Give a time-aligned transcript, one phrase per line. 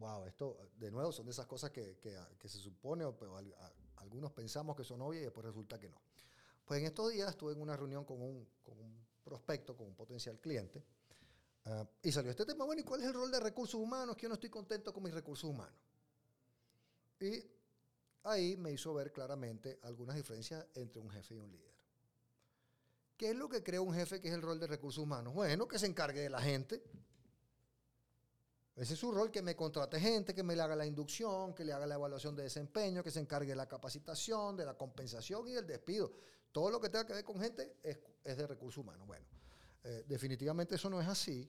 [0.00, 1.96] Wow, esto de nuevo son de esas cosas que,
[2.42, 3.14] se supone, o,
[3.96, 6.00] algunos pensamos que son obvias y después resulta que no.
[6.64, 8.48] Pues en estos días estuve en una reunión con un,
[9.22, 10.82] prospecto, con un potencial cliente,
[11.66, 14.16] ah, y salió este tema, bueno, ¿y cuál es el rol de recursos humanos?
[14.16, 15.78] Que yo no estoy contento con mis recursos humanos.
[17.20, 17.44] Y
[18.24, 21.70] ahí me hizo ver claramente algunas diferencias entre un jefe y un líder.
[23.18, 25.34] ¿Qué es lo que crea un jefe que es el rol de recursos humanos?
[25.34, 26.82] Bueno, que se encargue de la gente,
[28.76, 31.64] ese es su rol, que me contrate gente, que me le haga la inducción, que
[31.64, 35.46] le haga la evaluación de desempeño, que se encargue de la capacitación, de la compensación
[35.48, 36.12] y del despido.
[36.52, 39.06] Todo lo que tenga que ver con gente es, de recursos humanos.
[39.06, 39.26] Bueno,
[39.84, 41.48] eh, definitivamente eso no es así.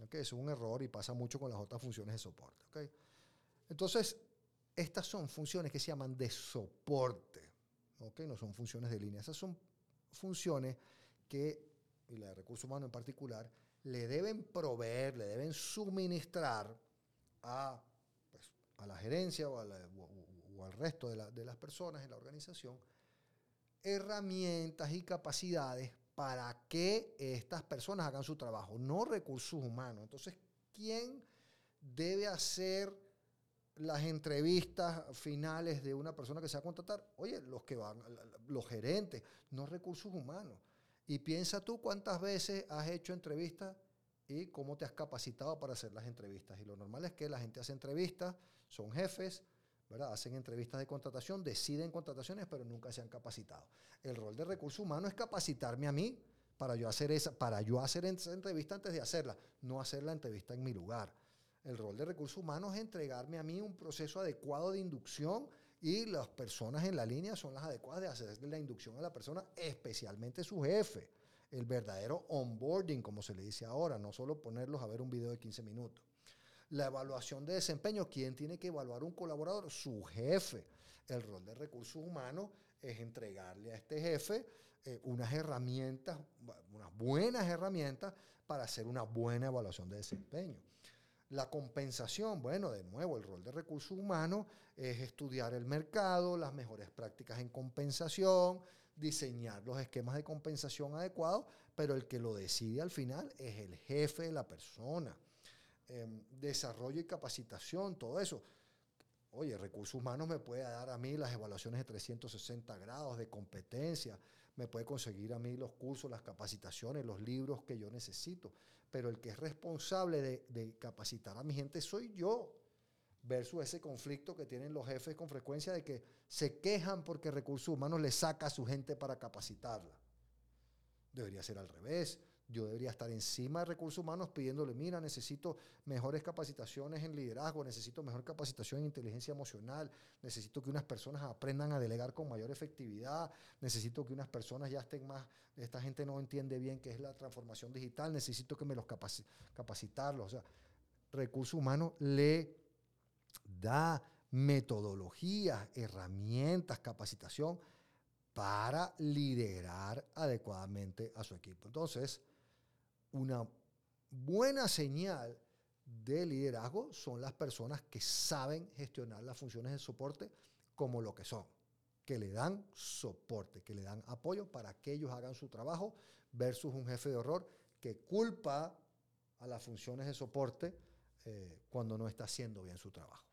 [0.00, 0.20] ¿okay?
[0.20, 2.64] Es un error y pasa mucho con las otras funciones de soporte.
[2.68, 2.90] ¿okay?
[3.68, 4.16] Entonces,
[4.74, 7.50] estas son funciones que se llaman de soporte.
[8.00, 8.26] ¿okay?
[8.26, 9.20] No son funciones de línea.
[9.20, 9.58] Esas son
[10.12, 10.76] funciones
[11.28, 11.72] que,
[12.08, 13.50] y la de recursos humanos en particular,
[13.86, 16.76] le deben proveer, le deben suministrar
[17.42, 17.82] a,
[18.30, 22.78] pues, a la gerencia o, al resto de, de las personas en la organización
[23.86, 30.02] herramientas y capacidades para que estas personas hagan su trabajo, no recursos humanos.
[30.02, 30.34] Entonces,
[30.72, 31.22] ¿quién
[31.80, 32.92] debe hacer
[33.76, 37.12] las entrevistas finales de una persona que se va a contratar?
[37.16, 38.02] Oye, los que van,
[38.48, 40.58] los gerentes, no recursos humanos.
[41.06, 43.76] Y piensa tú cuántas veces has hecho entrevistas
[44.28, 46.58] y cómo te has capacitado para hacer las entrevistas.
[46.60, 48.34] Y lo normal es que la gente hace entrevistas,
[48.68, 49.44] son jefes,
[49.88, 50.12] ¿verdad?
[50.12, 53.66] hacen entrevistas de contratación, deciden contrataciones, pero nunca se han capacitado.
[54.02, 56.18] El rol de recursos humanos es capacitarme a mí
[56.58, 60.54] para yo hacer esa, para yo hacer entrevista antes de hacerla, no hacer la entrevista
[60.54, 61.12] en mi lugar.
[61.62, 65.48] El rol de recursos humanos es entregarme a mí un proceso adecuado de inducción
[65.80, 69.12] y las personas en la línea son las adecuadas de hacer la inducción a la
[69.12, 71.08] persona, especialmente su jefe.
[71.50, 75.30] El verdadero onboarding, como se le dice ahora, no solo ponerlos a ver un video
[75.30, 76.04] de 15 minutos.
[76.70, 79.70] La evaluación de desempeño, ¿quién tiene que evaluar un colaborador?
[79.70, 80.66] Su jefe.
[81.06, 82.50] El rol de recursos humanos
[82.82, 84.44] es entregarle a este jefe
[84.84, 86.18] eh, unas herramientas,
[86.72, 88.14] unas buenas herramientas
[88.46, 90.60] para hacer una buena evaluación de desempeño.
[91.30, 96.54] La compensación, bueno, de nuevo, el rol de recursos humanos es estudiar el mercado, las
[96.54, 98.60] mejores prácticas en compensación,
[98.94, 103.76] diseñar los esquemas de compensación adecuados, pero el que lo decide al final es el
[103.78, 105.16] jefe de la persona.
[105.88, 108.42] Em, desarrollo y capacitación, todo eso.
[109.32, 114.18] Oye, recursos humanos me puede dar a mí las evaluaciones de 360 grados de competencia,
[114.56, 118.52] me puede conseguir a mí los cursos, las capacitaciones, los libros que yo necesito,
[118.90, 122.52] pero el que es responsable de, capacitar a mi gente soy yo,
[123.22, 127.68] versus ese conflicto que tienen los jefes con frecuencia de que se quejan porque recursos
[127.68, 129.98] humanos le saca a su gente para capacitarla.
[131.12, 132.20] Debería ser al revés.
[132.48, 138.04] Yo debería estar encima de recursos humanos pidiéndole, mira, necesito mejores capacitaciones en liderazgo, necesito
[138.04, 139.90] mejor capacitación en inteligencia emocional,
[140.22, 143.30] necesito que unas personas aprendan a delegar con mayor efectividad,
[143.60, 147.14] necesito que unas personas ya estén más, esta gente no entiende bien qué es la
[147.14, 150.26] transformación digital, necesito que me los capacitarlos.
[150.26, 150.42] O sea,
[151.12, 152.56] recursos humanos le
[153.60, 157.58] da metodologías, herramientas, capacitación
[158.34, 161.68] para liderar adecuadamente a su equipo.
[161.68, 162.20] Entonces,
[163.12, 163.46] una
[164.10, 165.38] buena señal
[165.84, 170.30] de liderazgo son las personas que saben gestionar las funciones de soporte
[170.74, 171.46] como lo que son,
[172.04, 175.94] que le dan soporte, que le dan apoyo para que ellos hagan su trabajo
[176.32, 177.48] versus un jefe de horror
[177.80, 178.76] que culpa
[179.38, 180.76] a las funciones de soporte
[181.24, 183.24] eh, cuando no está haciendo bien su trabajo.